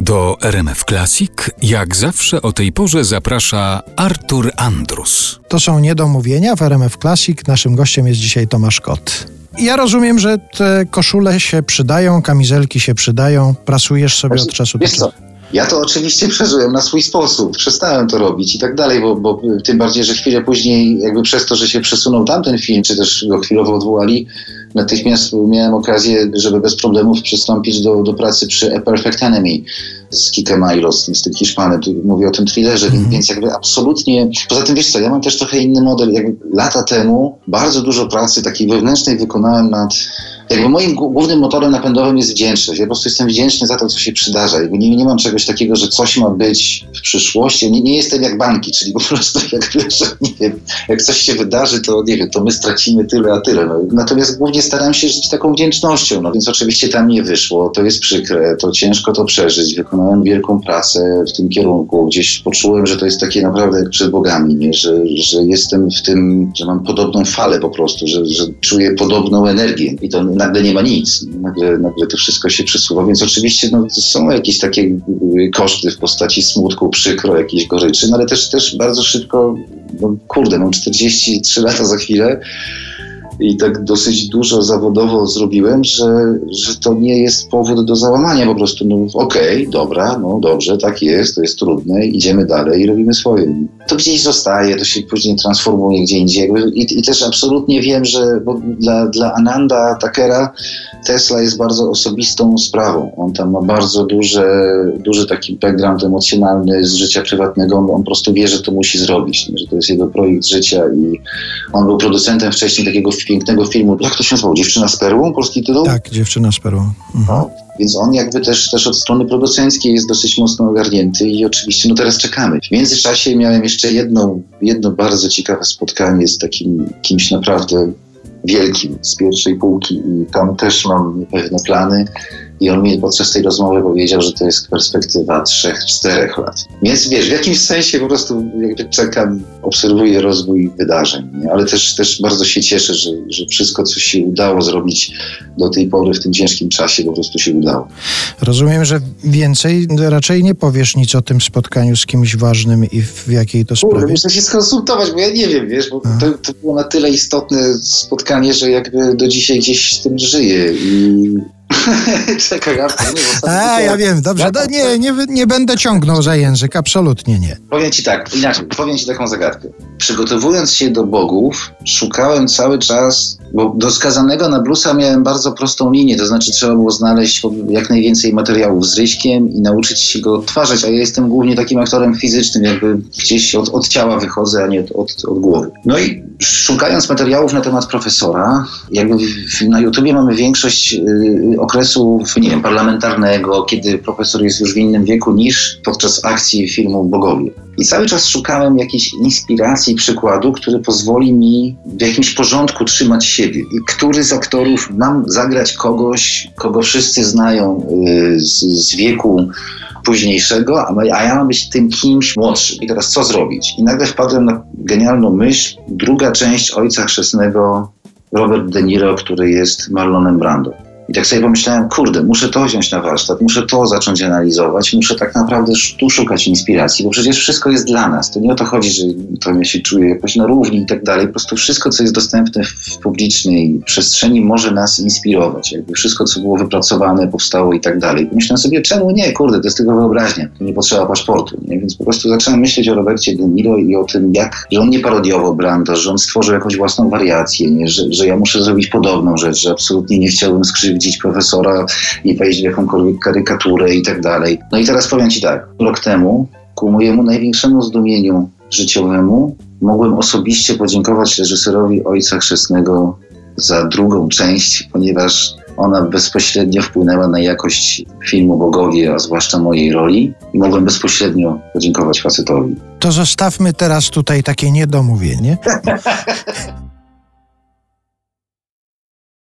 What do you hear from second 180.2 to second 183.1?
go odtwarzać, a ja jestem głównie takim aktorem fizycznym, jakby